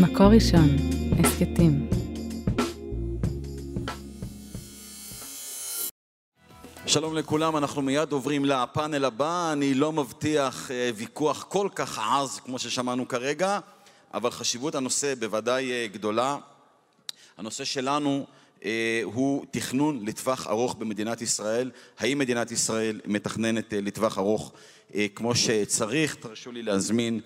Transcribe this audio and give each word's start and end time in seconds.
מקור 0.00 0.26
ראשון, 0.26 0.68
הסכתים. 1.18 1.88
שלום 6.86 7.16
לכולם, 7.16 7.56
אנחנו 7.56 7.82
מיד 7.82 8.12
עוברים 8.12 8.44
לפאנל 8.44 9.04
הבא. 9.04 9.52
אני 9.52 9.74
לא 9.74 9.92
מבטיח 9.92 10.70
אה, 10.70 10.90
ויכוח 10.96 11.46
כל 11.48 11.68
כך 11.74 11.98
עז 11.98 12.40
כמו 12.44 12.58
ששמענו 12.58 13.08
כרגע, 13.08 13.58
אבל 14.14 14.30
חשיבות 14.30 14.74
הנושא 14.74 15.14
בוודאי 15.14 15.72
אה, 15.72 15.86
גדולה. 15.92 16.36
הנושא 17.38 17.64
שלנו 17.64 18.26
אה, 18.64 19.00
הוא 19.04 19.44
תכנון 19.50 20.06
לטווח 20.06 20.46
ארוך 20.46 20.74
במדינת 20.74 21.22
ישראל. 21.22 21.70
האם 21.98 22.18
מדינת 22.18 22.50
ישראל 22.50 23.00
מתכננת 23.06 23.72
לטווח 23.76 24.18
ארוך 24.18 24.52
כמו 25.14 25.34
שצריך? 25.34 26.14
תרשו 26.14 26.52
לי 26.52 26.62
להזמין 26.62 27.20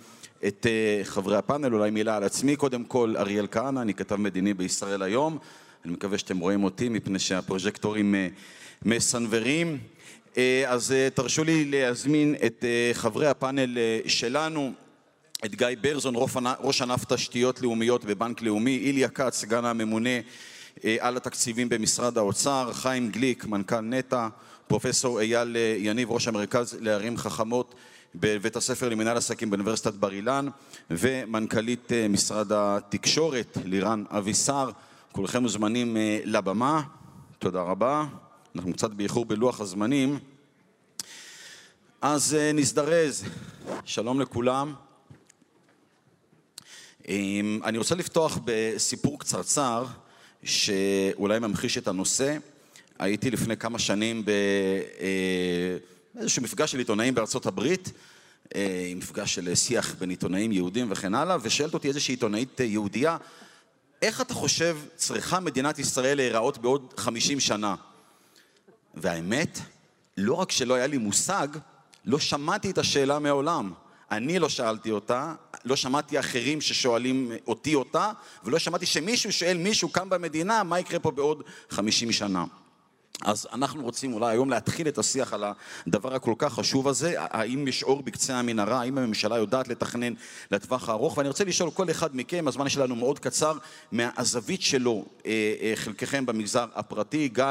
את 0.46 0.66
חברי 1.04 1.36
הפאנל, 1.36 1.74
אולי 1.74 1.90
מילה 1.90 2.16
על 2.16 2.24
עצמי. 2.24 2.56
קודם 2.56 2.84
כל, 2.84 3.14
אריאל 3.18 3.46
כהנא, 3.50 3.80
אני 3.80 3.94
כתב 3.94 4.16
מדיני 4.16 4.54
בישראל 4.54 5.02
היום. 5.02 5.38
אני 5.84 5.92
מקווה 5.92 6.18
שאתם 6.18 6.38
רואים 6.38 6.64
אותי 6.64 6.88
מפני 6.88 7.18
שהפרוז'קטורים 7.18 8.14
מסנוורים. 8.84 9.78
אז 10.66 10.94
תרשו 11.14 11.44
לי 11.44 11.64
להזמין 11.64 12.34
את 12.46 12.64
חברי 12.92 13.26
הפאנל 13.26 13.78
שלנו, 14.06 14.72
את 15.44 15.54
גיא 15.54 15.66
ברזון, 15.80 16.14
ראש 16.60 16.82
ענף 16.82 17.04
תשתיות 17.04 17.62
לאומיות 17.62 18.04
בבנק 18.04 18.42
לאומי, 18.42 18.78
איליה 18.78 19.08
כץ, 19.08 19.40
סגן 19.40 19.64
הממונה 19.64 20.10
על 20.98 21.16
התקציבים 21.16 21.68
במשרד 21.68 22.18
האוצר, 22.18 22.70
חיים 22.72 23.10
גליק, 23.10 23.44
מנכ"ל 23.44 23.80
נטע, 23.80 24.28
פרופסור 24.66 25.20
אייל 25.20 25.56
יניב, 25.78 26.10
ראש 26.10 26.28
המרכז 26.28 26.76
לערים 26.80 27.16
חכמות 27.16 27.74
בבית 28.14 28.56
הספר 28.56 28.88
למנהל 28.88 29.16
עסקים 29.16 29.50
באוניברסיטת 29.50 29.94
בר 29.94 30.12
אילן, 30.12 30.48
ומנכ"לית 30.90 31.92
משרד 32.08 32.52
התקשורת, 32.52 33.58
לירן 33.64 34.04
אבישר. 34.10 34.70
כולכם 35.12 35.42
מוזמנים 35.42 35.96
לבמה. 36.24 36.82
תודה 37.38 37.62
רבה. 37.62 38.06
אנחנו 38.56 38.72
קצת 38.72 38.90
באיחור 38.90 39.24
בלוח 39.24 39.60
הזמנים. 39.60 40.18
אז 42.02 42.36
נזדרז. 42.54 43.24
שלום 43.84 44.20
לכולם. 44.20 44.74
אני 47.64 47.78
רוצה 47.78 47.94
לפתוח 47.94 48.38
בסיפור 48.44 49.18
קצרצר 49.18 49.86
שאולי 50.42 51.38
ממחיש 51.38 51.78
את 51.78 51.88
הנושא. 51.88 52.36
הייתי 52.98 53.30
לפני 53.30 53.56
כמה 53.56 53.78
שנים 53.78 54.24
באיזשהו 56.18 56.42
מפגש 56.42 56.72
של 56.72 56.78
עיתונאים 56.78 57.14
בארצות 57.14 57.46
הברית, 57.46 57.92
עם 58.90 58.98
מפגש 58.98 59.34
של 59.34 59.54
שיח 59.54 59.94
בין 59.94 60.10
עיתונאים 60.10 60.52
יהודים 60.52 60.86
וכן 60.90 61.14
הלאה, 61.14 61.36
ושאלת 61.42 61.74
אותי 61.74 61.88
איזושהי 61.88 62.12
עיתונאית 62.12 62.60
יהודייה, 62.60 63.16
איך 64.02 64.20
אתה 64.20 64.34
חושב 64.34 64.78
צריכה 64.96 65.40
מדינת 65.40 65.78
ישראל 65.78 66.16
להיראות 66.16 66.58
בעוד 66.58 66.94
חמישים 66.96 67.40
שנה? 67.40 67.74
והאמת, 68.94 69.58
לא 70.16 70.34
רק 70.34 70.52
שלא 70.52 70.74
היה 70.74 70.86
לי 70.86 70.98
מושג, 70.98 71.48
לא 72.04 72.18
שמעתי 72.18 72.70
את 72.70 72.78
השאלה 72.78 73.18
מעולם. 73.18 73.72
אני 74.10 74.38
לא 74.38 74.48
שאלתי 74.48 74.90
אותה, 74.90 75.34
לא 75.64 75.76
שמעתי 75.76 76.20
אחרים 76.20 76.60
ששואלים 76.60 77.32
אותי 77.46 77.74
אותה, 77.74 78.10
ולא 78.44 78.58
שמעתי 78.58 78.86
שמישהו 78.86 79.32
שואל 79.32 79.56
מישהו 79.56 79.92
כאן 79.92 80.08
במדינה 80.08 80.62
מה 80.62 80.80
יקרה 80.80 80.98
פה 80.98 81.10
בעוד 81.10 81.42
חמישים 81.70 82.12
שנה. 82.12 82.44
אז 83.24 83.46
אנחנו 83.52 83.82
רוצים 83.82 84.12
אולי 84.12 84.32
היום 84.32 84.50
להתחיל 84.50 84.88
את 84.88 84.98
השיח 84.98 85.32
על 85.32 85.44
הדבר 85.86 86.14
הכל 86.14 86.34
כך 86.38 86.52
חשוב 86.52 86.88
הזה, 86.88 87.14
האם 87.16 87.68
יש 87.68 87.82
אור 87.82 88.02
בקצה 88.02 88.38
המנהרה, 88.38 88.80
האם 88.80 88.98
הממשלה 88.98 89.36
יודעת 89.36 89.68
לתכנן 89.68 90.12
לטווח 90.50 90.88
הארוך, 90.88 91.18
ואני 91.18 91.28
רוצה 91.28 91.44
לשאול 91.44 91.70
כל 91.70 91.90
אחד 91.90 92.16
מכם, 92.16 92.48
הזמן 92.48 92.68
שלנו 92.68 92.96
מאוד 92.96 93.18
קצר, 93.18 93.58
מהזווית 93.92 94.62
שלו, 94.62 95.04
חלקכם 95.74 96.26
במגזר 96.26 96.66
הפרטי, 96.74 97.28
גיא 97.28 97.44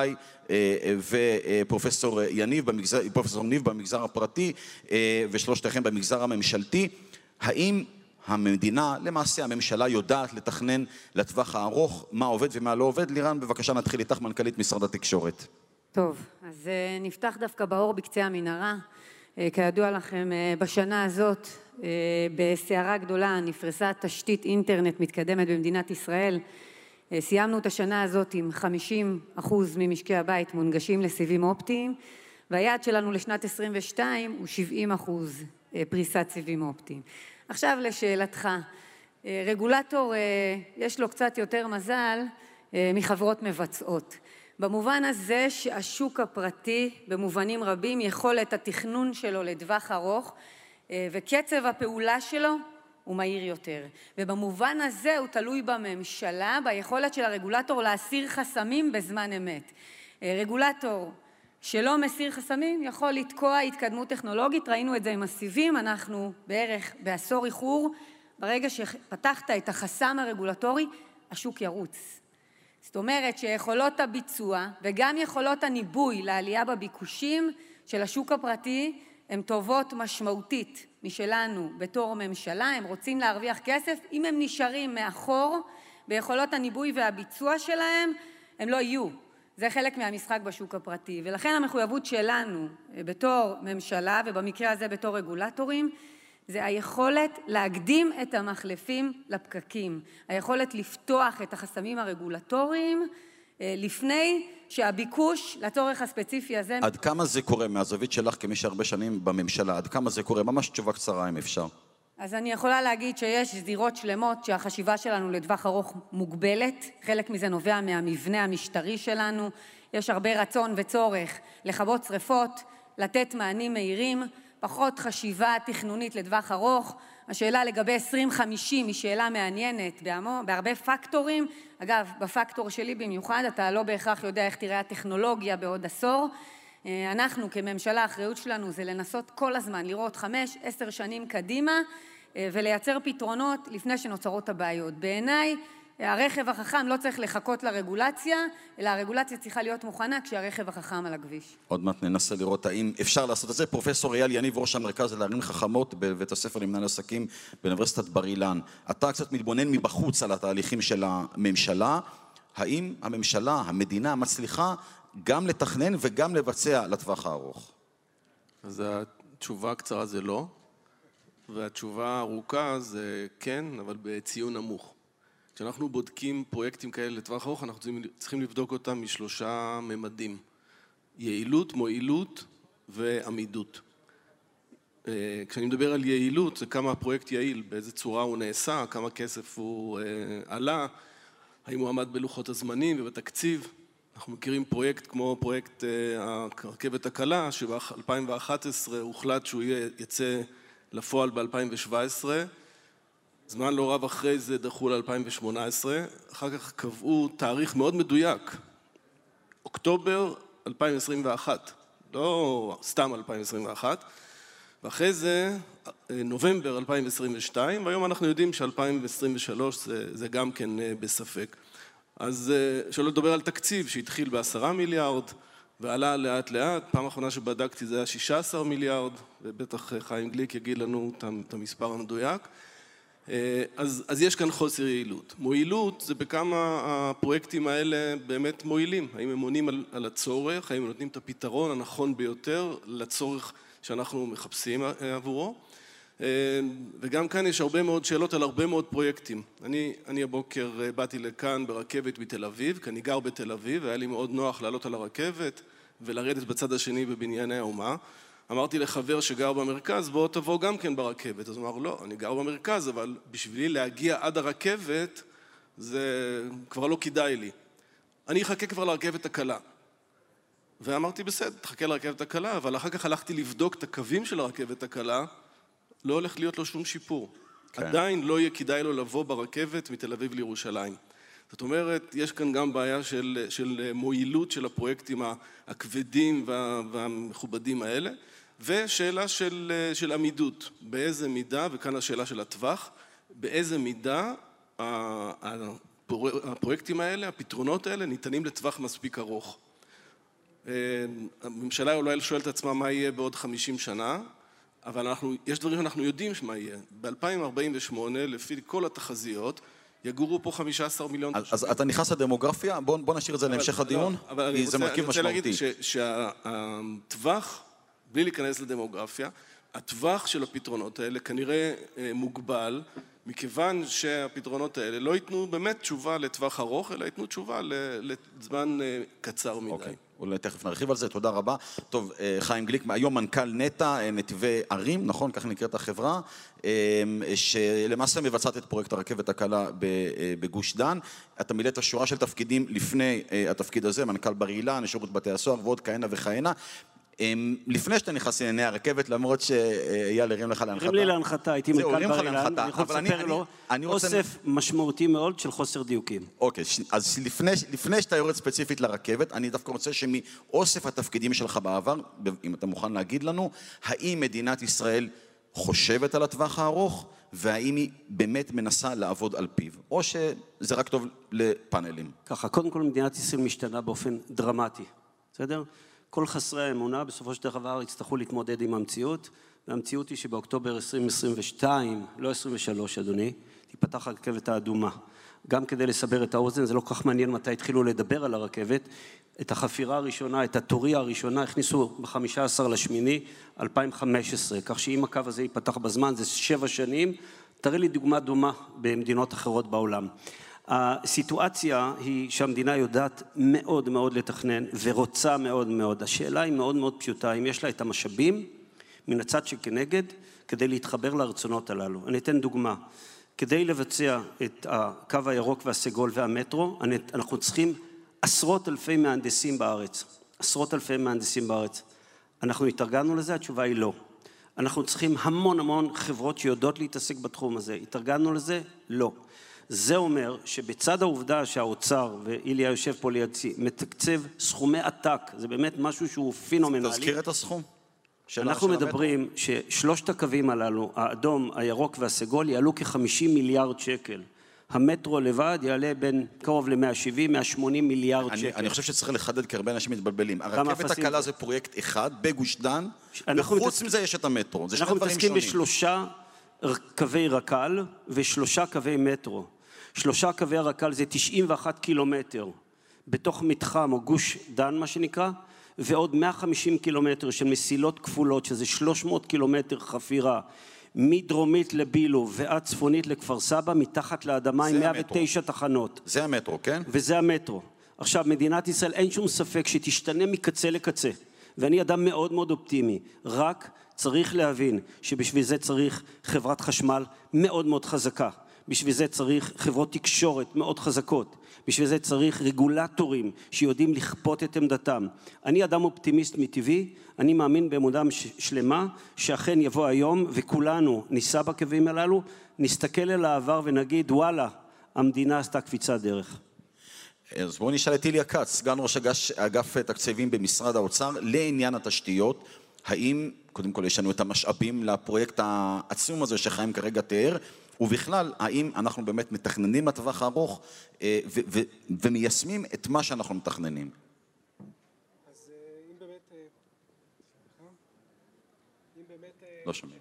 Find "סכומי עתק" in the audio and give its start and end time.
434.40-435.22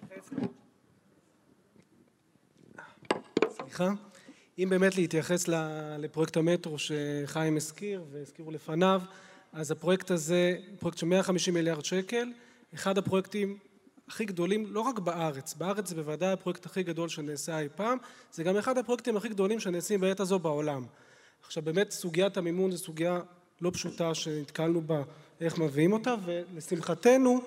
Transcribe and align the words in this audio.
סליחה. 3.49 3.89
אם 4.59 4.69
באמת 4.69 4.95
להתייחס 4.95 5.45
לפרויקט 5.99 6.37
המטרו 6.37 6.75
שחיים 6.79 7.57
הזכיר 7.57 8.05
והזכירו 8.11 8.51
לפניו, 8.51 9.01
אז 9.53 9.71
הפרויקט 9.71 10.11
הזה, 10.11 10.57
פרויקט 10.79 10.97
של 10.97 11.05
150 11.05 11.53
מיליארד 11.53 11.85
שקל, 11.85 12.31
אחד 12.73 12.97
הפרויקטים 12.97 13.57
הכי 14.07 14.25
גדולים, 14.25 14.65
לא 14.69 14.81
רק 14.81 14.99
בארץ, 14.99 15.53
בארץ 15.53 15.89
זה 15.89 15.95
בוודאי 15.95 16.31
הפרויקט 16.31 16.65
הכי 16.65 16.83
גדול 16.83 17.09
שנעשה 17.09 17.59
אי 17.59 17.67
פעם, 17.75 17.97
זה 18.31 18.43
גם 18.43 18.57
אחד 18.57 18.77
הפרויקטים 18.77 19.17
הכי 19.17 19.29
גדולים 19.29 19.59
שנעשים 19.59 20.01
בעת 20.01 20.19
הזו 20.19 20.39
בעולם. 20.39 20.85
עכשיו 21.45 21.63
באמת 21.63 21.91
סוגיית 21.91 22.37
המימון 22.37 22.71
זו 22.71 22.77
סוגיה 22.77 23.19
לא 23.61 23.69
פשוטה 23.73 24.15
שנתקלנו 24.15 24.81
בה, 24.81 25.01
איך 25.41 25.57
מביאים 25.57 25.93
אותה, 25.93 26.15
ולשמחתנו 26.25 27.41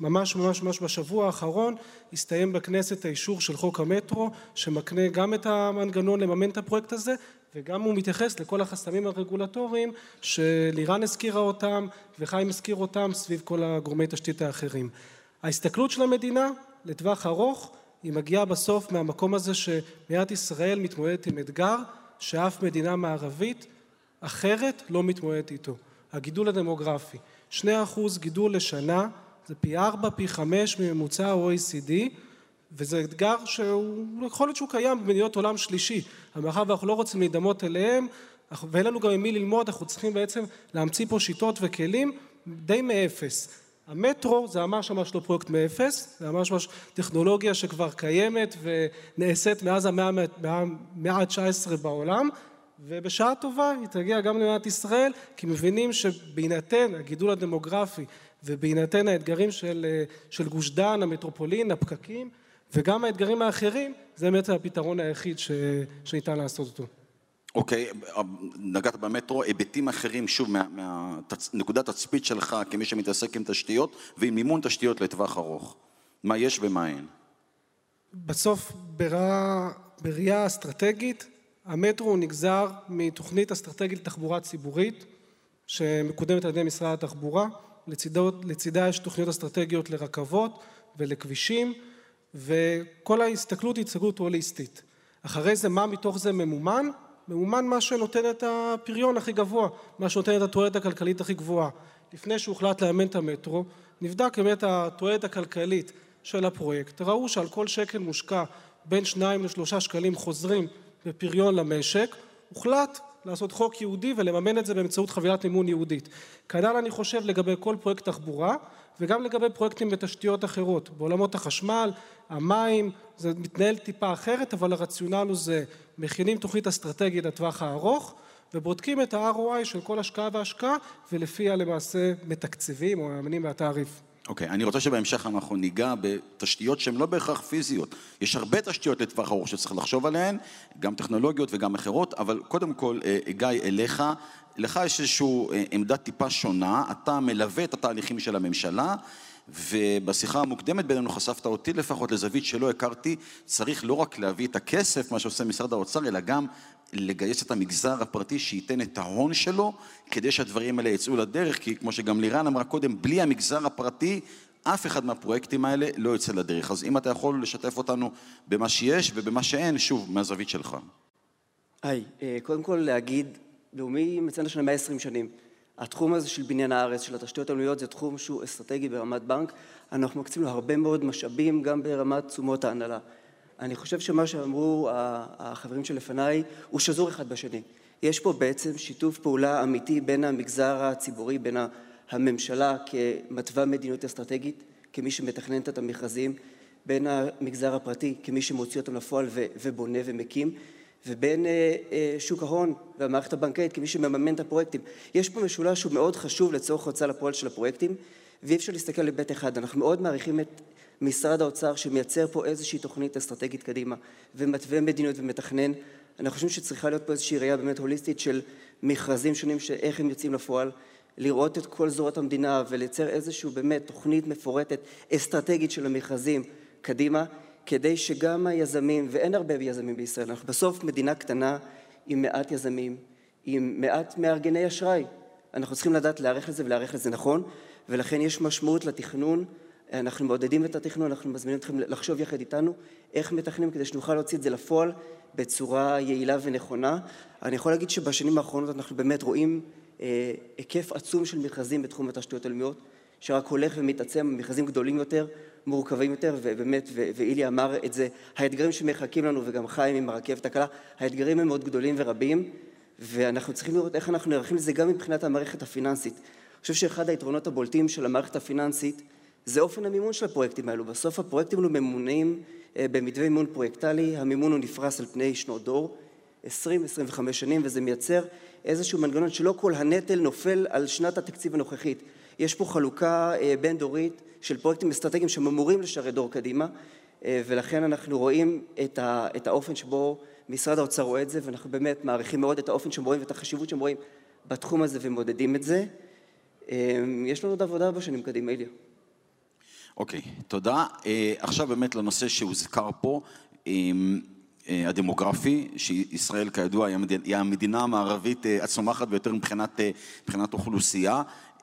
ממש 0.00 0.36
ממש 0.36 0.62
ממש 0.62 0.82
בשבוע 0.82 1.26
האחרון 1.26 1.74
הסתיים 2.12 2.52
בכנסת 2.52 3.04
האישור 3.04 3.40
של 3.40 3.56
חוק 3.56 3.80
המטרו 3.80 4.30
שמקנה 4.54 5.08
גם 5.08 5.34
את 5.34 5.46
המנגנון 5.46 6.20
לממן 6.20 6.50
את 6.50 6.56
הפרויקט 6.56 6.92
הזה 6.92 7.14
וגם 7.54 7.82
הוא 7.82 7.94
מתייחס 7.94 8.40
לכל 8.40 8.60
החסמים 8.60 9.06
הרגולטוריים 9.06 9.92
שלירן 10.20 11.02
הזכירה 11.02 11.40
אותם 11.40 11.86
וחיים 12.18 12.48
הזכיר 12.48 12.76
אותם 12.76 13.10
סביב 13.14 13.42
כל 13.44 13.62
הגורמי 13.62 14.06
תשתית 14.06 14.42
האחרים. 14.42 14.88
ההסתכלות 15.42 15.90
של 15.90 16.02
המדינה 16.02 16.50
לטווח 16.84 17.26
ארוך 17.26 17.72
היא 18.02 18.12
מגיעה 18.12 18.44
בסוף 18.44 18.92
מהמקום 18.92 19.34
הזה 19.34 19.54
שמדינת 19.54 20.30
ישראל 20.30 20.78
מתמודדת 20.78 21.26
עם 21.26 21.38
אתגר 21.38 21.76
שאף 22.18 22.62
מדינה 22.62 22.96
מערבית 22.96 23.66
אחרת 24.20 24.82
לא 24.90 25.02
מתמודדת 25.02 25.50
איתו, 25.50 25.76
הגידול 26.12 26.48
הדמוגרפי. 26.48 27.18
שני 27.50 27.82
אחוז 27.82 28.18
גידול 28.18 28.56
לשנה 28.56 29.08
זה 29.46 29.54
פי 29.54 29.76
ארבע, 29.76 30.10
פי 30.10 30.28
חמש 30.28 30.78
מממוצע 30.78 31.28
ה-OECD 31.28 31.92
וזה 32.72 33.00
אתגר 33.00 33.36
שהוא, 33.44 34.26
יכול 34.26 34.48
להיות 34.48 34.56
שהוא 34.56 34.68
קיים 34.68 34.98
במדינות 35.00 35.36
עולם 35.36 35.56
שלישי, 35.56 36.02
אבל 36.36 36.44
מאחר 36.44 36.62
ואנחנו 36.66 36.86
לא 36.86 36.92
רוצים 36.92 37.20
להידמות 37.20 37.64
אליהם 37.64 38.06
ואין 38.70 38.86
לנו 38.86 39.00
גם 39.00 39.10
עם 39.10 39.22
מי 39.22 39.32
ללמוד, 39.32 39.68
אנחנו 39.68 39.86
צריכים 39.86 40.12
בעצם 40.12 40.44
להמציא 40.74 41.06
פה 41.08 41.20
שיטות 41.20 41.58
וכלים 41.60 42.12
די 42.46 42.82
מאפס. 42.82 43.61
המטרו 43.86 44.48
זה 44.48 44.60
ממש 44.60 44.90
ממש 44.90 45.14
לא 45.14 45.20
פרויקט 45.20 45.50
מאפס, 45.50 46.16
זה 46.20 46.30
ממש 46.30 46.52
ממש 46.52 46.68
טכנולוגיה 46.94 47.54
שכבר 47.54 47.90
קיימת 47.90 48.56
ונעשית 48.62 49.62
מאז 49.62 49.86
המאה 49.86 50.26
ה-19 51.04 51.76
בעולם 51.82 52.28
ובשעה 52.80 53.34
טובה 53.34 53.72
היא 53.80 53.88
תגיע 53.88 54.20
גם 54.20 54.38
למדינת 54.38 54.66
ישראל 54.66 55.12
כי 55.36 55.46
מבינים 55.46 55.92
שבהינתן 55.92 56.94
הגידול 56.94 57.30
הדמוגרפי 57.30 58.04
ובהינתן 58.44 59.08
האתגרים 59.08 59.50
של, 59.50 59.86
של 60.30 60.48
גוש 60.48 60.70
דן, 60.70 61.02
המטרופולין, 61.02 61.70
הפקקים 61.70 62.30
וגם 62.74 63.04
האתגרים 63.04 63.42
האחרים 63.42 63.94
זה 64.16 64.30
באמת 64.30 64.48
הפתרון 64.48 65.00
היחיד 65.00 65.38
ש, 65.38 65.50
שניתן 66.04 66.38
לעשות 66.38 66.66
אותו. 66.66 67.01
אוקיי, 67.54 67.86
נגעת 68.56 68.96
במטרו, 68.96 69.42
היבטים 69.42 69.88
אחרים, 69.88 70.28
שוב, 70.28 70.48
מנקודת 71.52 71.86
תצפית 71.86 72.24
שלך 72.24 72.56
כמי 72.70 72.84
שמתעסק 72.84 73.36
עם 73.36 73.44
תשתיות 73.46 73.96
ועם 74.16 74.34
מימון 74.34 74.60
תשתיות 74.60 75.00
לטווח 75.00 75.38
ארוך. 75.38 75.76
מה 76.24 76.38
יש 76.38 76.58
ומה 76.62 76.88
אין? 76.88 77.06
בסוף, 78.14 78.72
בראייה 80.02 80.46
אסטרטגית, 80.46 81.26
המטרו 81.64 82.16
נגזר 82.16 82.70
מתוכנית 82.88 83.52
אסטרטגית 83.52 83.98
לתחבורה 83.98 84.40
ציבורית 84.40 85.04
שמקודמת 85.66 86.44
על 86.44 86.50
ידי 86.50 86.62
משרד 86.62 86.92
התחבורה, 86.92 87.48
לצידו, 87.86 88.30
לצידה 88.44 88.88
יש 88.88 88.98
תוכניות 88.98 89.28
אסטרטגיות 89.28 89.90
לרכבות 89.90 90.62
ולכבישים 90.98 91.74
וכל 92.34 93.22
ההסתכלות 93.22 93.76
היא 93.76 93.84
הסתכלות 93.84 94.18
הוליסטית. 94.18 94.82
אחרי 95.22 95.56
זה 95.56 95.68
מה 95.68 95.86
מתוך 95.86 96.18
זה 96.18 96.32
ממומן? 96.32 96.86
ממומן 97.28 97.66
מה 97.66 97.80
שנותן 97.80 98.30
את 98.30 98.44
הפריון 98.46 99.16
הכי 99.16 99.32
גבוה, 99.32 99.68
מה 99.98 100.08
שנותן 100.08 100.36
את 100.36 100.42
התועלת 100.42 100.76
הכלכלית 100.76 101.20
הכי 101.20 101.34
גבוהה. 101.34 101.70
לפני 102.12 102.38
שהוחלט 102.38 102.82
לאמן 102.82 103.06
את 103.06 103.14
המטרו, 103.14 103.64
נבדק 104.00 104.38
באמת 104.38 104.64
התועלת 104.66 105.24
הכלכלית 105.24 105.92
של 106.22 106.44
הפרויקט. 106.44 107.00
ראו 107.00 107.28
שעל 107.28 107.48
כל 107.48 107.66
שקל 107.66 107.98
מושקע 107.98 108.44
בין 108.84 109.04
שניים 109.04 109.44
לשלושה 109.44 109.80
שקלים 109.80 110.14
חוזרים 110.14 110.66
בפריון 111.06 111.54
למשק, 111.54 112.16
הוחלט 112.48 113.00
לעשות 113.24 113.52
חוק 113.52 113.80
יהודי 113.80 114.14
ולממן 114.16 114.58
את 114.58 114.66
זה 114.66 114.74
באמצעות 114.74 115.10
חבילת 115.10 115.44
מימון 115.44 115.68
יהודית. 115.68 116.08
כנ"ל 116.48 116.76
אני 116.76 116.90
חושב 116.90 117.20
לגבי 117.24 117.54
כל 117.60 117.76
פרויקט 117.80 118.04
תחבורה 118.04 118.56
וגם 119.00 119.22
לגבי 119.22 119.46
פרויקטים 119.54 119.90
בתשתיות 119.90 120.44
אחרות. 120.44 120.90
בעולמות 120.90 121.34
החשמל, 121.34 121.92
המים, 122.30 122.90
זה 123.16 123.32
מתנהל 123.36 123.76
טיפה 123.76 124.12
אחרת, 124.12 124.54
אבל 124.54 124.72
הרציונל 124.72 125.26
הוא 125.28 125.36
זה 125.36 125.64
מכינים 125.98 126.38
תוכנית 126.38 126.66
אסטרטגית 126.66 127.24
לטווח 127.24 127.62
הארוך 127.62 128.14
ובודקים 128.54 129.02
את 129.02 129.14
ה-ROI 129.14 129.64
של 129.64 129.80
כל 129.80 129.98
השקעה 129.98 130.28
והשקעה 130.32 130.76
ולפיה 131.12 131.56
למעשה 131.56 132.12
מתקצבים 132.24 132.98
או 132.98 133.08
מאמנים 133.08 133.42
מהתעריף. 133.42 134.11
אוקיי, 134.28 134.48
okay, 134.48 134.50
אני 134.50 134.64
רוצה 134.64 134.80
שבהמשך 134.80 135.26
אנחנו 135.26 135.56
ניגע 135.56 135.94
בתשתיות 136.00 136.80
שהן 136.80 136.94
לא 136.94 137.06
בהכרח 137.06 137.40
פיזיות. 137.40 137.94
יש 138.20 138.36
הרבה 138.36 138.60
תשתיות 138.60 139.00
לטווח 139.00 139.30
ארוך 139.32 139.48
שצריך 139.48 139.76
לחשוב 139.76 140.06
עליהן, 140.06 140.38
גם 140.80 140.94
טכנולוגיות 140.94 141.48
וגם 141.52 141.74
אחרות, 141.74 142.14
אבל 142.14 142.40
קודם 142.48 142.74
כל, 142.74 143.00
אה, 143.04 143.18
גיא, 143.30 143.48
אליך, 143.48 144.02
לך 144.56 144.80
יש 144.84 145.00
איזושהי 145.00 145.26
אה, 145.52 145.64
עמדה 145.70 145.96
טיפה 145.96 146.30
שונה, 146.30 146.84
אתה 146.90 147.20
מלווה 147.20 147.64
את 147.64 147.74
התהליכים 147.74 148.18
של 148.18 148.36
הממשלה, 148.36 148.94
ובשיחה 149.48 150.40
המוקדמת 150.40 150.86
בינינו 150.86 151.10
חשפת 151.10 151.46
אותי 151.46 151.72
לפחות 151.72 152.12
לזווית 152.12 152.44
שלא 152.44 152.70
הכרתי, 152.70 153.16
צריך 153.44 153.84
לא 153.84 153.94
רק 153.94 154.18
להביא 154.18 154.46
את 154.46 154.56
הכסף, 154.56 155.12
מה 155.12 155.18
שעושה 155.18 155.44
משרד 155.44 155.72
האוצר, 155.72 156.08
אלא 156.08 156.20
גם 156.20 156.46
לגייס 156.92 157.42
את 157.42 157.50
המגזר 157.50 158.02
הפרטי 158.02 158.38
שייתן 158.38 158.80
את 158.80 158.98
ההון 158.98 159.34
שלו 159.34 159.72
כדי 160.10 160.30
שהדברים 160.30 160.78
האלה 160.78 160.90
יצאו 160.90 161.16
לדרך, 161.16 161.58
כי 161.58 161.76
כמו 161.76 161.92
שגם 161.92 162.20
לירן 162.20 162.46
אמרה 162.46 162.64
קודם, 162.64 163.02
בלי 163.02 163.20
המגזר 163.20 163.66
הפרטי 163.66 164.20
אף 164.62 164.86
אחד 164.86 165.04
מהפרויקטים 165.04 165.64
האלה 165.64 165.86
לא 165.96 166.10
יוצא 166.10 166.32
לדרך. 166.32 166.70
אז 166.70 166.84
אם 166.84 166.96
אתה 166.96 167.10
יכול 167.10 167.42
לשתף 167.42 167.78
אותנו 167.78 168.10
במה 168.48 168.68
שיש 168.68 169.12
ובמה 169.14 169.42
שאין, 169.42 169.78
שוב, 169.78 170.12
מהזווית 170.12 170.48
שלך. 170.48 170.76
היי, 171.82 172.04
אה, 172.22 172.38
קודם 172.42 172.62
כל 172.62 172.76
להגיד, 172.76 173.26
לאומי 173.72 174.20
מציין 174.20 174.46
השנה 174.46 174.62
120 174.62 174.98
שנים. 174.98 175.28
התחום 175.78 176.14
הזה 176.14 176.28
של 176.28 176.42
בניין 176.42 176.72
הארץ, 176.72 177.02
של 177.02 177.14
התשתיות 177.14 177.50
הלאומיות, 177.50 177.78
זה 177.78 177.86
תחום 177.86 178.18
שהוא 178.18 178.44
אסטרטגי 178.44 178.88
ברמת 178.88 179.22
בנק. 179.22 179.52
אנחנו 179.92 180.20
מקצים 180.20 180.42
לו 180.42 180.48
הרבה 180.48 180.76
מאוד 180.76 181.04
משאבים, 181.04 181.62
גם 181.62 181.82
ברמת 181.82 182.26
תשומות 182.26 182.64
ההנהלה. 182.64 182.98
אני 183.60 183.76
חושב 183.76 184.00
שמה 184.00 184.26
שאמרו 184.26 184.88
החברים 184.92 185.84
שלפניי 185.84 186.42
הוא 186.70 186.80
שזור 186.80 187.08
אחד 187.08 187.28
בשני. 187.28 187.62
יש 188.02 188.20
פה 188.20 188.32
בעצם 188.32 188.78
שיתוף 188.78 189.18
פעולה 189.18 189.62
אמיתי 189.62 190.00
בין 190.00 190.24
המגזר 190.24 190.82
הציבורי, 190.82 191.38
בין 191.38 191.56
הממשלה 192.10 192.76
כמתווה 192.86 193.64
מדיניות 193.64 194.04
אסטרטגית, 194.04 194.62
כמי 194.92 195.10
שמתכננת 195.10 195.68
את 195.68 195.78
המכרזים, 195.78 196.34
בין 196.86 197.06
המגזר 197.06 197.74
הפרטי 197.74 198.14
כמי 198.22 198.42
שמוציא 198.42 198.80
אותם 198.80 198.94
לפועל 198.94 199.28
ובונה 199.62 199.98
ומקים, 200.04 200.54
ובין 201.06 201.46
אה, 201.46 201.76
אה, 201.92 202.16
שוק 202.18 202.42
ההון 202.42 202.74
והמערכת 202.98 203.32
הבנקאית 203.32 203.72
כמי 203.72 203.86
שמממן 203.86 204.34
את 204.34 204.40
הפרויקטים. 204.40 204.80
יש 205.14 205.28
פה 205.28 205.40
משולש 205.40 205.80
שהוא 205.80 205.92
מאוד 205.92 206.16
חשוב 206.16 206.52
לצורך 206.52 206.82
הוצאה 206.82 207.08
לפועל 207.08 207.32
של 207.32 207.46
הפרויקטים, 207.46 207.94
ואי 208.42 208.56
אפשר 208.56 208.72
להסתכל 208.72 209.00
על 209.00 209.06
היבט 209.06 209.32
אחד. 209.32 209.58
אנחנו 209.58 209.78
מאוד 209.78 210.02
מעריכים 210.02 210.40
את 210.40 210.60
משרד 211.02 211.42
האוצר 211.42 211.74
שמייצר 211.74 212.26
פה 212.26 212.44
איזושהי 212.44 212.78
תוכנית 212.78 213.16
אסטרטגית 213.16 213.62
קדימה 213.62 213.96
ומתווה 214.34 214.80
מדיניות 214.80 215.16
ומתכנן, 215.18 215.72
אנחנו 216.20 216.34
חושבים 216.34 216.50
שצריכה 216.50 216.90
להיות 216.90 217.02
פה 217.06 217.12
איזושהי 217.12 217.38
ראייה 217.38 217.56
באמת 217.56 217.78
הוליסטית 217.78 218.20
של 218.20 218.40
מכרזים 218.82 219.34
שונים 219.34 219.60
שאיך 219.60 220.00
הם 220.00 220.08
יוצאים 220.10 220.34
לפועל, 220.34 220.70
לראות 221.18 221.58
את 221.58 221.66
כל 221.66 221.88
זרועות 221.88 222.18
המדינה 222.18 222.62
ולייצר 222.68 223.08
איזושהי 223.08 223.50
באמת 223.50 223.86
תוכנית 223.86 224.26
מפורטת 224.26 224.80
אסטרטגית 225.14 225.70
של 225.70 225.86
המכרזים 225.86 226.42
קדימה, 226.80 227.24
כדי 227.66 227.96
שגם 227.96 228.46
היזמים, 228.46 229.08
ואין 229.10 229.34
הרבה 229.34 229.54
יזמים 229.54 229.96
בישראל, 229.96 230.30
אנחנו 230.30 230.46
בסוף 230.48 230.84
מדינה 230.84 231.14
קטנה 231.14 231.58
עם 232.06 232.22
מעט 232.22 232.52
יזמים, 232.52 232.96
עם 233.44 233.80
מעט 233.80 234.18
מארגני 234.18 234.66
אשראי, 234.66 235.04
אנחנו 235.54 235.74
צריכים 235.74 235.92
לדעת 235.92 236.20
להיערך 236.20 236.48
לזה 236.48 236.64
ולהיערך 236.64 236.94
לזה 236.94 237.10
נכון, 237.10 237.42
ולכן 237.88 238.20
יש 238.20 238.40
משמעות 238.40 238.84
לתכנון, 238.84 239.44
אנחנו 239.92 240.26
מעודדים 240.26 240.64
את 240.64 240.76
התכנון, 240.76 241.10
אנחנו 241.10 241.30
מזמינים 241.30 241.58
אתכם 241.58 241.78
לחשוב 241.78 242.20
יחד 242.20 242.40
איתנו 242.40 242.74
איך 243.14 243.32
מתכננים 243.32 243.70
כדי 243.70 243.84
שנוכל 243.84 244.14
להוציא 244.14 244.38
את 244.38 244.42
זה 244.42 244.50
לפועל 244.50 244.92
בצורה 245.34 246.00
יעילה 246.00 246.36
ונכונה. 246.42 246.98
אני 247.42 247.56
יכול 247.56 247.72
להגיד 247.72 247.90
שבשנים 247.90 248.38
האחרונות 248.38 248.76
אנחנו 248.76 248.96
באמת 248.96 249.22
רואים 249.22 249.60
אה, 250.00 250.32
היקף 250.56 250.92
עצום 250.92 251.24
של 251.24 251.38
מכרזים 251.38 251.82
בתחום 251.82 252.08
התשתיות 252.08 252.46
הלאומיות, 252.46 252.78
שרק 253.20 253.46
הולך 253.46 253.72
ומתעצם, 253.76 254.34
מכרזים 254.38 254.66
גדולים 254.66 254.96
יותר, 254.96 255.26
מורכבים 255.66 256.10
יותר, 256.10 256.36
ובאמת, 256.42 256.88
ואילי 256.94 257.46
אמר 257.46 257.76
את 257.84 257.92
זה, 257.92 258.08
האתגרים 258.36 258.72
שמחכים 258.72 259.24
לנו, 259.24 259.42
וגם 259.44 259.66
חיים 259.66 259.96
עם 259.96 260.08
הרכבת 260.08 260.46
הקלה, 260.46 260.66
האתגרים 260.98 261.40
הם 261.40 261.46
מאוד 261.46 261.64
גדולים 261.64 261.94
ורבים, 261.98 262.50
ואנחנו 262.98 263.52
צריכים 263.52 263.74
לראות 263.74 263.94
איך 263.94 264.08
אנחנו 264.08 264.30
נערכים 264.30 264.56
לזה 264.56 264.72
גם 264.72 264.88
מבחינת 264.88 265.24
המערכת 265.24 265.62
הפיננסית. 265.62 266.14
אני 266.14 266.60
חושב 266.60 266.74
שאחד 266.74 267.08
היתרונות 267.08 267.46
הבולטים 267.46 267.88
של 267.88 268.04
המערכת 268.04 268.36
הפיננסית 268.36 269.02
זה 269.44 269.60
אופן 269.60 269.86
המימון 269.86 270.12
של 270.12 270.24
הפרויקטים 270.24 270.68
האלו. 270.68 270.84
בסוף 270.84 271.18
הפרויקטים 271.18 271.58
האלו 271.58 271.70
ממונים 271.70 272.42
אה, 272.76 272.86
במתווה 272.90 273.28
מימון 273.28 273.46
פרויקטלי, 273.46 274.16
המימון 274.16 274.52
הוא 274.52 274.60
נפרס 274.60 275.00
על 275.00 275.06
פני 275.06 275.34
שנות 275.34 275.64
דור, 275.64 275.96
20-25 276.44 276.48
שנים, 277.32 277.60
וזה 277.64 277.80
מייצר 277.80 278.24
איזשהו 278.64 278.98
מנגנון 278.98 279.30
שלא 279.30 279.54
כל 279.56 279.74
הנטל 279.74 280.20
נופל 280.20 280.66
על 280.70 280.86
שנת 280.86 281.18
התקציב 281.18 281.54
הנוכחית. 281.54 282.02
יש 282.38 282.54
פה 282.54 282.64
חלוקה 282.64 283.34
אה, 283.40 283.54
בין 283.60 283.78
דורית 283.78 284.22
של 284.40 284.56
פרויקטים 284.56 284.90
אסטרטגיים 284.90 285.28
שהם 285.28 285.46
אמורים 285.46 285.80
לשרת 285.80 286.14
דור 286.14 286.30
קדימה, 286.30 286.66
אה, 287.24 287.42
ולכן 287.46 287.84
אנחנו 287.84 288.18
רואים 288.18 288.64
את 289.36 289.46
האופן 289.46 289.76
שבו 289.76 290.18
משרד 290.48 290.78
האוצר 290.78 291.02
רואה 291.02 291.22
את 291.22 291.30
זה, 291.30 291.40
ואנחנו 291.42 291.70
באמת 291.70 292.04
מעריכים 292.04 292.40
מאוד 292.40 292.58
את 292.58 292.68
האופן 292.68 292.90
שהם 292.90 293.04
רואים 293.04 293.20
ואת 293.20 293.30
החשיבות 293.30 293.68
שהם 293.68 293.80
רואים 293.80 293.96
בתחום 294.48 294.82
הזה 294.82 294.98
ומודדים 295.02 295.56
את 295.56 295.62
זה. 295.62 295.84
יש 297.26 297.44
לנו 297.44 297.52
עוד 297.52 297.62
עבודה 297.62 297.90
בשנים 297.90 298.22
קדימה, 298.22 298.52
איליה. 298.52 298.66
אוקיי, 299.96 300.20
okay, 300.20 300.42
תודה. 300.48 300.86
Uh, 301.00 301.04
עכשיו 301.38 301.66
באמת 301.66 301.94
לנושא 301.94 302.28
שהוזכר 302.28 302.90
פה, 303.00 303.20
um, 303.54 303.66
uh, 303.66 304.66
הדמוגרפי, 304.86 305.68
שישראל 305.76 306.50
כידוע 306.50 306.86
היא 306.86 306.94
המדינה, 306.94 307.24
היא 307.24 307.36
המדינה 307.36 307.80
המערבית 307.80 308.46
uh, 308.46 308.64
הצומחת 308.64 309.08
ביותר 309.08 309.32
מבחינת, 309.32 309.80
uh, 309.80 309.82
מבחינת 310.24 310.52
אוכלוסייה. 310.52 311.22
Um, 311.58 311.62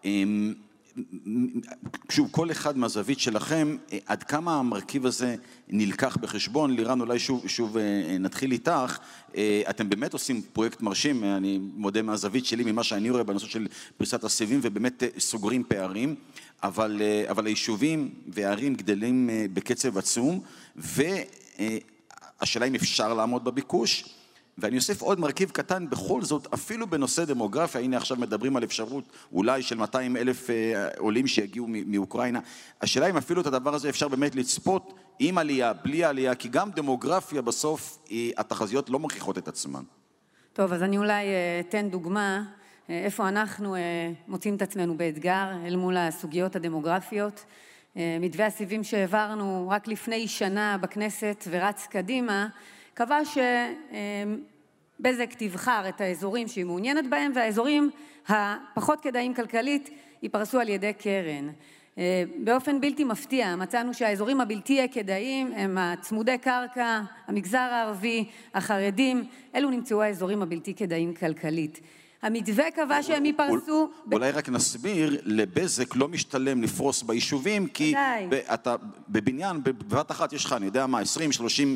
שוב, 2.09 2.27
כל 2.31 2.51
אחד 2.51 2.77
מהזווית 2.77 3.19
שלכם, 3.19 3.77
עד 4.05 4.23
כמה 4.23 4.59
המרכיב 4.59 5.05
הזה 5.05 5.35
נלקח 5.67 6.17
בחשבון? 6.17 6.75
לירן, 6.75 7.01
אולי 7.01 7.19
שוב, 7.19 7.47
שוב 7.47 7.77
נתחיל 8.19 8.51
איתך. 8.51 8.97
אתם 9.69 9.89
באמת 9.89 10.13
עושים 10.13 10.41
פרויקט 10.53 10.81
מרשים, 10.81 11.23
אני 11.23 11.59
מודה 11.61 12.01
מהזווית 12.01 12.45
שלי, 12.45 12.71
ממה 12.71 12.83
שאני 12.83 13.09
רואה 13.09 13.23
בנושא 13.23 13.47
של 13.47 13.67
פריסת 13.97 14.23
הסיבים, 14.23 14.59
ובאמת 14.63 15.03
סוגרים 15.19 15.63
פערים. 15.63 16.15
אבל, 16.63 17.01
אה, 17.01 17.31
אבל 17.31 17.45
היישובים 17.45 18.09
והערים 18.27 18.75
גדלים 18.75 19.29
אה, 19.29 19.45
בקצב 19.53 19.97
עצום, 19.97 20.41
והשאלה 20.75 22.65
אם 22.65 22.75
אפשר 22.75 23.13
לעמוד 23.13 23.43
בביקוש. 23.43 24.18
ואני 24.61 24.77
אוסיף 24.77 25.01
עוד 25.01 25.19
מרכיב 25.19 25.49
קטן, 25.49 25.89
בכל 25.89 26.21
זאת, 26.21 26.53
אפילו 26.53 26.87
בנושא 26.87 27.25
דמוגרפיה, 27.25 27.81
הנה 27.81 27.97
עכשיו 27.97 28.17
מדברים 28.17 28.57
על 28.57 28.63
אפשרות 28.63 29.03
אולי 29.33 29.61
של 29.61 29.77
200 29.77 30.17
אלף 30.17 30.49
אה, 30.49 30.87
עולים 30.97 31.27
שיגיעו 31.27 31.67
מאוקראינה. 31.69 32.39
השאלה 32.81 33.09
אם 33.09 33.17
אפילו 33.17 33.41
את 33.41 33.45
הדבר 33.45 33.75
הזה 33.75 33.89
אפשר 33.89 34.07
באמת 34.07 34.35
לצפות 34.35 34.93
עם 35.19 35.37
עלייה, 35.37 35.73
בלי 35.73 36.03
עלייה, 36.03 36.35
כי 36.35 36.49
גם 36.49 36.71
דמוגרפיה 36.71 37.41
בסוף, 37.41 37.99
התחזיות 38.37 38.89
לא 38.89 38.99
מוכיחות 38.99 39.37
את 39.37 39.47
עצמן. 39.47 39.83
טוב, 40.53 40.73
אז 40.73 40.83
אני 40.83 40.97
אולי 40.97 41.25
אתן 41.59 41.89
דוגמה 41.89 42.43
איפה 42.89 43.29
אנחנו 43.29 43.75
אה, 43.75 44.11
מוצאים 44.27 44.55
את 44.55 44.61
עצמנו 44.61 44.97
באתגר 44.97 45.51
אל 45.65 45.75
מול 45.75 45.97
הסוגיות 45.97 46.55
הדמוגרפיות. 46.55 47.45
אה, 47.97 48.17
מתווה 48.19 48.45
הסיבים 48.45 48.83
שהעברנו 48.83 49.67
רק 49.69 49.87
לפני 49.87 50.27
שנה 50.27 50.77
בכנסת 50.81 51.47
ורץ 51.49 51.87
קדימה, 51.89 52.47
קבע 52.99 53.19
שבזק 54.99 55.33
תבחר 55.37 55.89
את 55.89 56.01
האזורים 56.01 56.47
שהיא 56.47 56.65
מעוניינת 56.65 57.09
בהם 57.09 57.31
והאזורים 57.35 57.89
הפחות 58.27 59.01
כדאיים 59.01 59.33
כלכלית 59.33 59.89
ייפרסו 60.23 60.59
על 60.59 60.69
ידי 60.69 60.93
קרן. 60.93 61.49
אה, 61.97 62.23
באופן 62.43 62.81
בלתי 62.81 63.03
מפתיע 63.03 63.55
מצאנו 63.55 63.93
שהאזורים 63.93 64.41
הבלתי 64.41 64.87
כדאיים 64.91 65.53
הם 65.55 65.77
הצמודי 65.77 66.37
קרקע, 66.37 67.01
המגזר 67.27 67.57
הערבי, 67.57 68.25
החרדים, 68.53 69.23
אלו 69.55 69.69
נמצאו 69.69 70.01
האזורים 70.01 70.41
הבלתי 70.41 70.73
כדאיים 70.73 71.13
כלכלית. 71.13 71.81
המתווה 72.21 72.71
קבע 72.71 73.03
שהם 73.03 73.25
ייפרסו... 73.25 73.89
אולי 74.11 74.31
רק 74.31 74.49
נסביר, 74.49 75.21
לבזק 75.23 75.95
לא 75.95 76.07
משתלם 76.07 76.63
לפרוס 76.63 77.03
ביישובים, 77.03 77.67
כי 77.67 77.93
אתה 78.53 78.75
בבניין, 79.09 79.63
בבת 79.63 80.11
אחת 80.11 80.33
יש 80.33 80.45
לך, 80.45 80.53
אני 80.53 80.65
יודע 80.65 80.87
מה, 80.87 81.01
20-30 81.01 81.03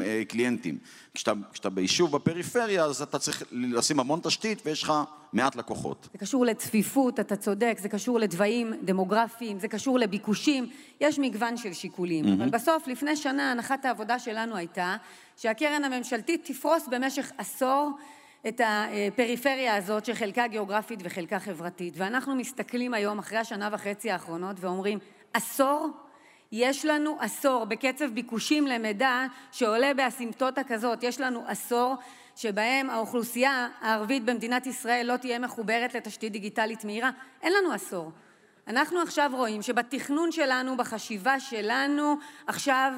אה, 0.01 0.21
קליינטים. 0.27 0.77
כשאתה 1.13 1.69
ביישוב 1.73 2.12
בפריפריה, 2.12 2.84
אז 2.86 3.01
אתה 3.01 3.19
צריך 3.19 3.43
לשים 3.51 3.99
המון 3.99 4.19
תשתית 4.23 4.62
ויש 4.65 4.84
לך 4.84 4.93
מעט 5.34 5.56
לקוחות. 5.56 6.10
זה 6.13 6.17
קשור 6.17 6.45
לצפיפות, 6.45 7.19
אתה 7.19 7.36
צודק, 7.36 7.77
זה 7.82 7.89
קשור 7.89 8.19
לדברים 8.19 8.73
דמוגרפיים, 8.84 9.60
זה 9.60 9.67
קשור 9.67 9.99
לביקושים, 9.99 10.69
יש 11.01 11.19
מגוון 11.19 11.58
של 11.58 11.73
שיקולים. 11.73 12.25
אבל 12.34 12.49
בסוף, 12.49 12.88
לפני 12.88 13.15
שנה, 13.15 13.51
הנחת 13.51 13.86
העבודה 13.86 14.19
שלנו 14.19 14.56
הייתה 14.56 14.95
שהקרן 15.38 15.84
הממשלתית 15.84 16.41
תפרוס 16.45 16.88
במשך 16.88 17.32
עשור 17.38 17.91
את 18.47 18.62
הפריפריה 18.65 19.75
הזאת 19.75 20.06
שחלקה 20.06 20.47
גיאוגרפית 20.47 20.99
וחלקה 21.03 21.39
חברתית. 21.39 21.93
ואנחנו 21.97 22.36
מסתכלים 22.36 22.93
היום 22.93 23.19
אחרי 23.19 23.38
השנה 23.38 23.69
וחצי 23.71 24.12
האחרונות 24.12 24.56
ואומרים 24.60 24.99
עשור? 25.34 25.89
יש 26.51 26.86
לנו 26.86 27.17
עשור. 27.19 27.65
בקצב 27.65 28.06
ביקושים 28.06 28.67
למידע 28.67 29.25
שעולה 29.51 29.93
באסימפטוטה 29.93 30.63
כזאת 30.63 31.03
יש 31.03 31.21
לנו 31.21 31.43
עשור 31.47 31.95
שבהם 32.36 32.89
האוכלוסייה 32.89 33.67
הערבית 33.82 34.25
במדינת 34.25 34.67
ישראל 34.67 35.06
לא 35.06 35.17
תהיה 35.17 35.39
מחוברת 35.39 35.93
לתשתית 35.93 36.32
דיגיטלית 36.32 36.86
מהירה. 36.86 37.12
אין 37.41 37.53
לנו 37.53 37.73
עשור. 37.73 38.12
אנחנו 38.67 39.01
עכשיו 39.01 39.32
רואים 39.34 39.62
שבתכנון 39.62 40.32
שלנו 40.32 40.77
בחשיבה 40.77 41.39
שלנו 41.39 42.15
עכשיו 42.47 42.93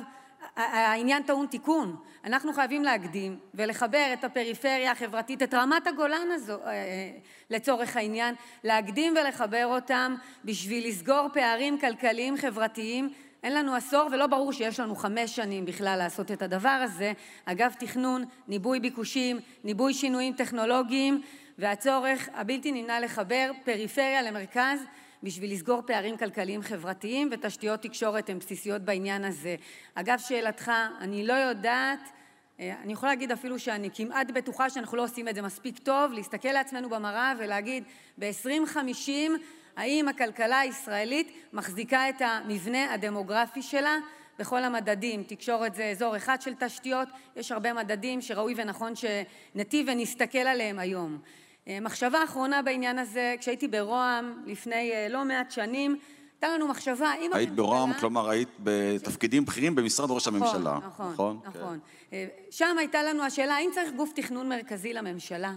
העניין 0.55 1.23
טעון 1.23 1.47
תיקון. 1.47 1.95
אנחנו 2.23 2.53
חייבים 2.53 2.83
להקדים 2.83 3.39
ולחבר 3.53 4.09
את 4.13 4.23
הפריפריה 4.23 4.91
החברתית, 4.91 5.43
את 5.43 5.53
רמת 5.53 5.87
הגולן 5.87 6.27
הזו, 6.31 6.53
אה, 6.53 6.67
אה, 6.67 7.11
לצורך 7.49 7.97
העניין, 7.97 8.35
להקדים 8.63 9.13
ולחבר 9.21 9.65
אותם 9.65 10.15
בשביל 10.45 10.87
לסגור 10.87 11.27
פערים 11.33 11.79
כלכליים 11.79 12.37
חברתיים. 12.37 13.09
אין 13.43 13.53
לנו 13.53 13.75
עשור 13.75 14.07
ולא 14.11 14.27
ברור 14.27 14.53
שיש 14.53 14.79
לנו 14.79 14.95
חמש 14.95 15.35
שנים 15.35 15.65
בכלל 15.65 15.95
לעשות 15.97 16.31
את 16.31 16.41
הדבר 16.41 16.69
הזה. 16.83 17.13
אגב 17.45 17.73
תכנון, 17.79 18.23
ניבוי 18.47 18.79
ביקושים, 18.79 19.39
ניבוי 19.63 19.93
שינויים 19.93 20.33
טכנולוגיים 20.33 21.21
והצורך 21.59 22.29
הבלתי 22.33 22.71
נמנע 22.71 22.99
לחבר 22.99 23.51
פריפריה 23.63 24.21
למרכז 24.21 24.79
בשביל 25.25 25.51
לסגור 25.51 25.81
פערים 25.85 26.17
כלכליים 26.17 26.61
חברתיים 26.61 27.29
ותשתיות 27.31 27.81
תקשורת 27.81 28.29
הן 28.29 28.39
בסיסיות 28.39 28.81
בעניין 28.81 29.23
הזה. 29.23 29.55
אגב 29.95 30.17
שאלתך, 30.17 30.71
אני 30.99 31.27
לא 31.27 31.33
יודעת, 31.33 31.99
אה, 32.59 32.75
אני 32.83 32.93
יכולה 32.93 33.11
להגיד 33.11 33.31
אפילו 33.31 33.59
שאני 33.59 33.89
כמעט 33.93 34.31
בטוחה 34.31 34.69
שאנחנו 34.69 34.97
לא 34.97 35.03
עושים 35.03 35.27
את 35.27 35.35
זה 35.35 35.41
מספיק 35.41 35.79
טוב, 35.79 36.11
להסתכל 36.13 36.49
לעצמנו 36.49 36.89
במראה 36.89 37.33
ולהגיד 37.39 37.83
ב-2050 38.19 39.09
האם 39.75 40.07
הכלכלה 40.07 40.59
הישראלית 40.59 41.31
מחזיקה 41.53 42.09
את 42.09 42.21
המבנה 42.21 42.93
הדמוגרפי 42.93 43.61
שלה 43.61 43.97
בכל 44.39 44.63
המדדים, 44.63 45.23
תקשורת 45.23 45.75
זה 45.75 45.85
אזור 45.85 46.17
אחד 46.17 46.41
של 46.41 46.53
תשתיות, 46.59 47.07
יש 47.35 47.51
הרבה 47.51 47.73
מדדים 47.73 48.21
שראוי 48.21 48.53
ונכון 48.57 48.93
שנתיב 48.95 49.87
ונסתכל 49.89 50.37
עליהם 50.37 50.79
היום. 50.79 51.19
אה, 51.67 51.79
מחשבה 51.79 52.23
אחרונה 52.23 52.61
בעניין 52.61 52.99
הזה, 52.99 53.35
כשהייתי 53.39 53.67
ברוה"מ 53.67 54.43
לפני 54.45 54.91
אה, 54.91 55.07
לא 55.09 55.25
מעט 55.25 55.51
שנים, 55.51 55.97
הייתה 56.33 56.57
לנו 56.57 56.67
מחשבה, 56.67 57.13
אם 57.21 57.33
היית 57.33 57.51
ברוה"מ, 57.51 57.93
כלומר 57.93 58.29
היית 58.29 58.49
בתפקידים 58.59 59.45
בכירים 59.45 59.75
במשרד 59.75 60.11
ראש 60.11 60.27
נכון, 60.27 60.41
הממשלה, 60.41 60.77
נכון? 60.87 61.11
נכון, 61.13 61.39
נכון. 61.45 61.79
כן. 62.11 62.25
שם 62.51 62.77
הייתה 62.77 63.03
לנו 63.03 63.23
השאלה, 63.23 63.55
האם 63.55 63.69
צריך 63.73 63.91
גוף 63.93 64.11
תכנון 64.15 64.49
מרכזי 64.49 64.93
לממשלה? 64.93 65.53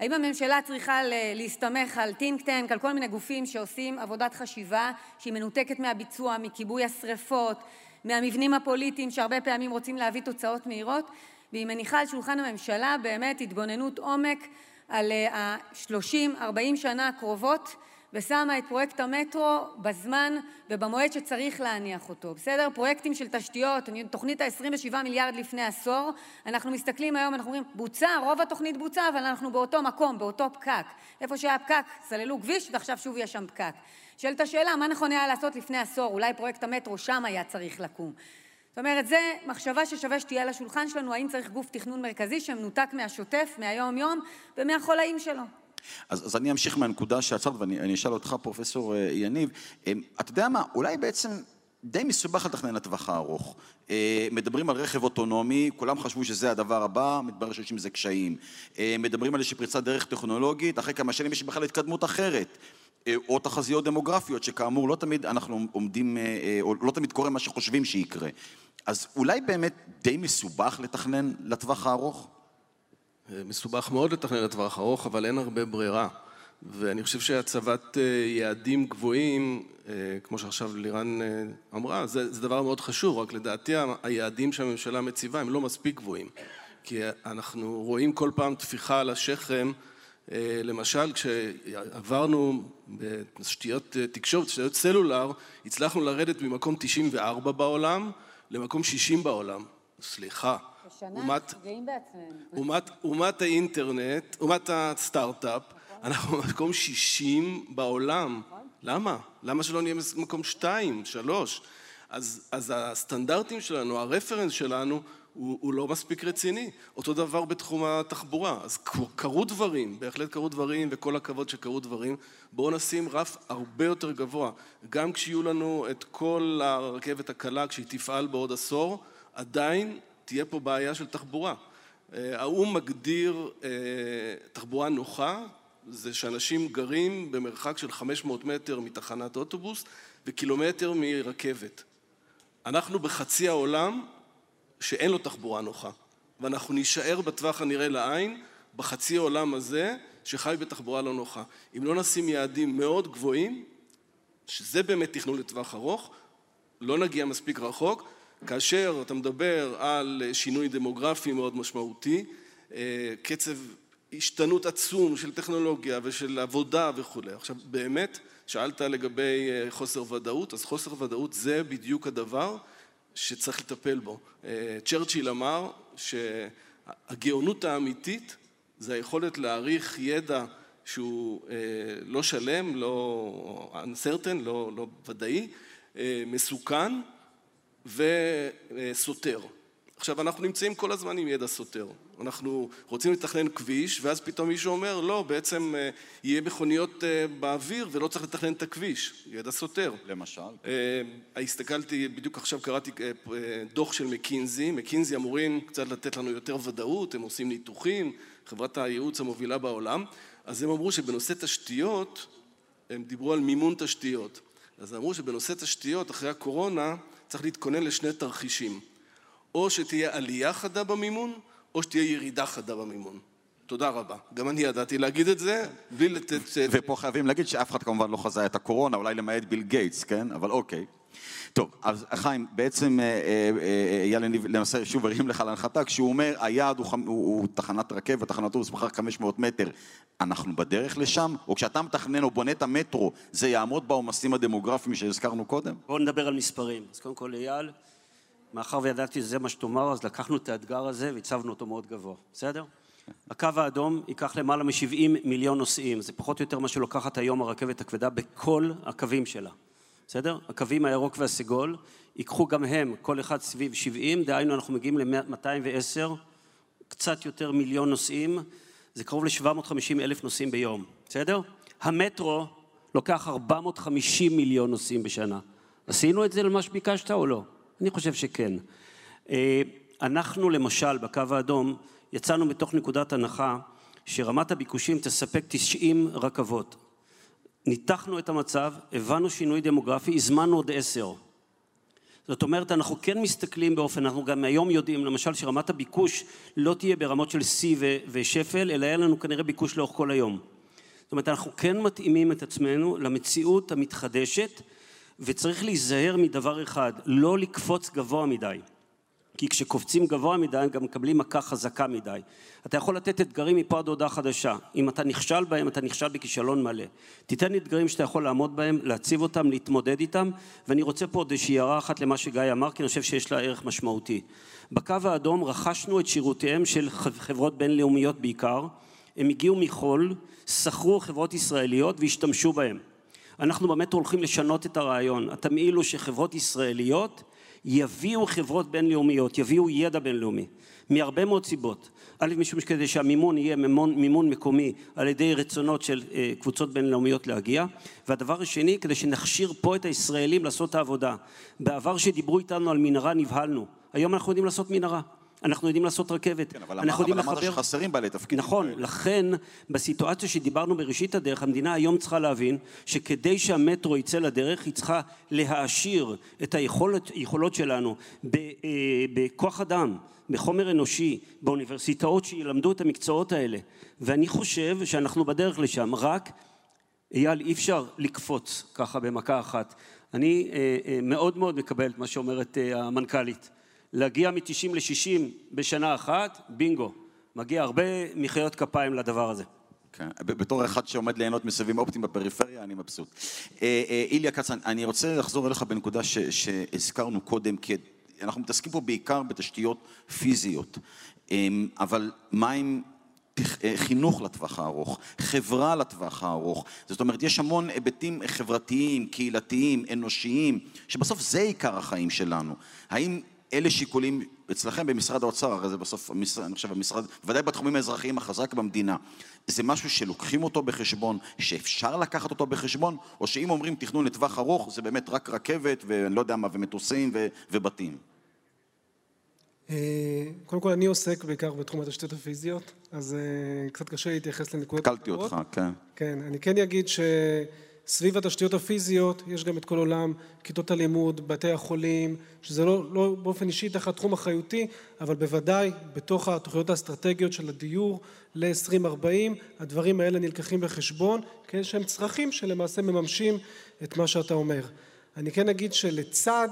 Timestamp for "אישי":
443.46-443.68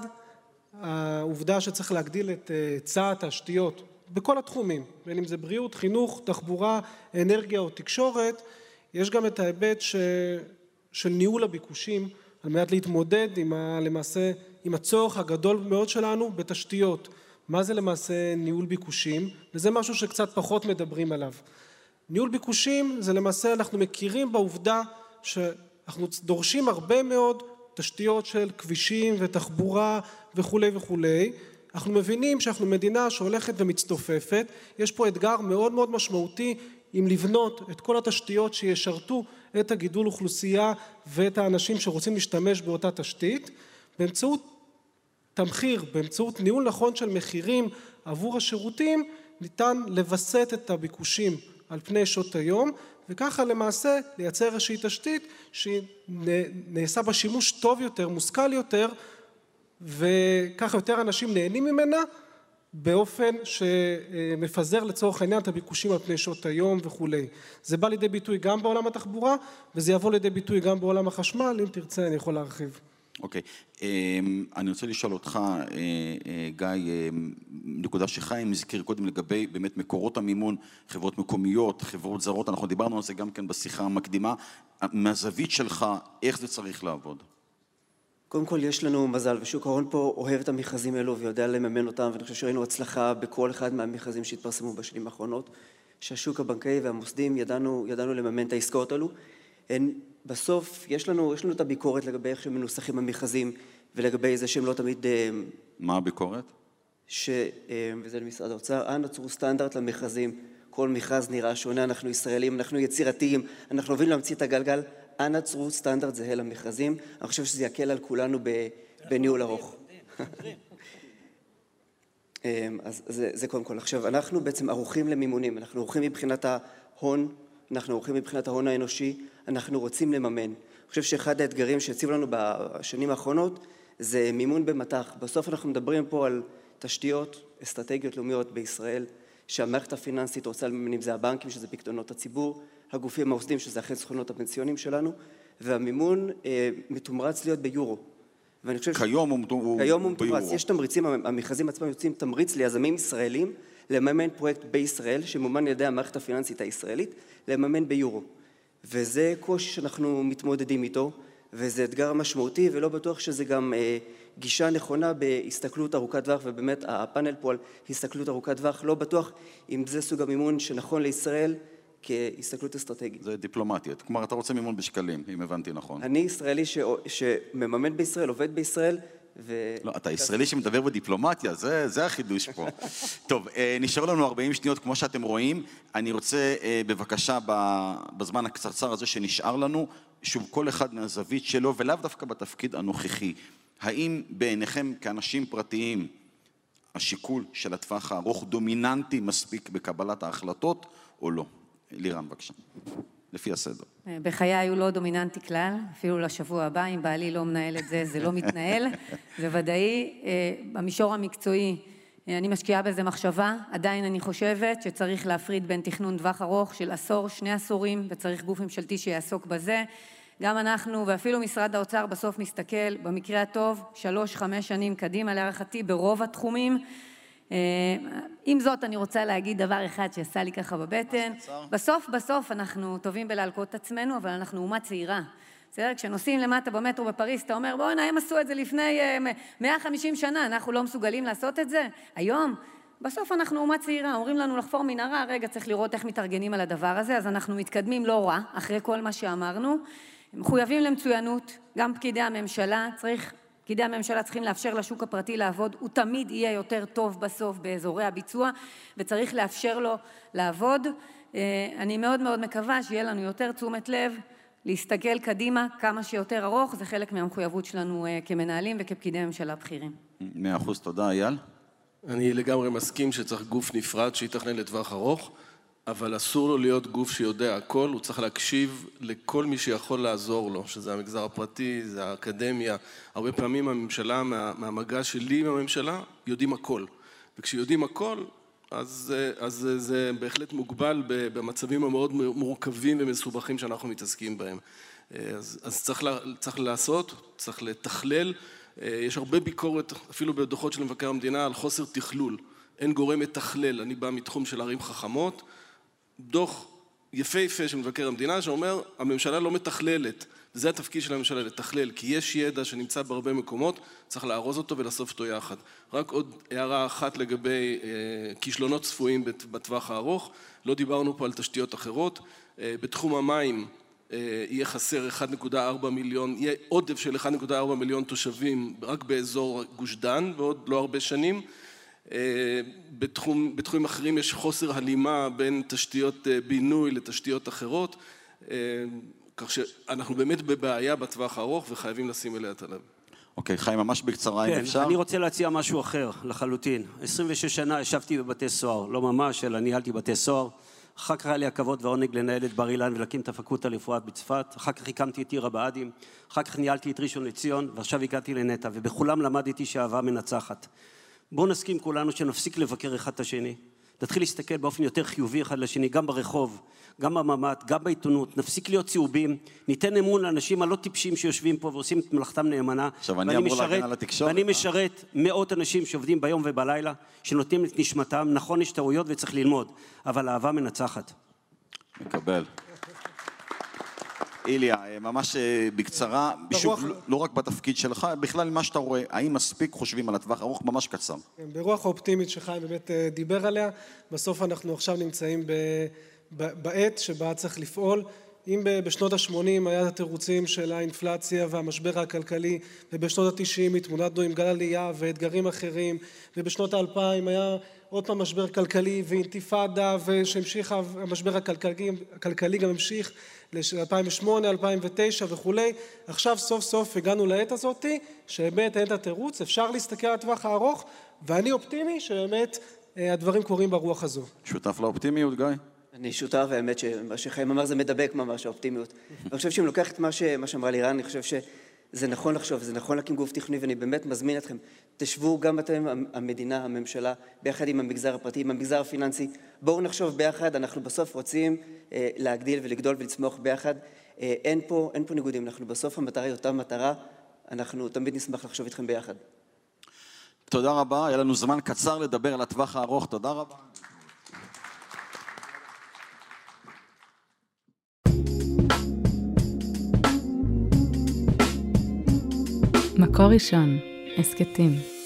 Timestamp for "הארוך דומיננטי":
198.13-199.21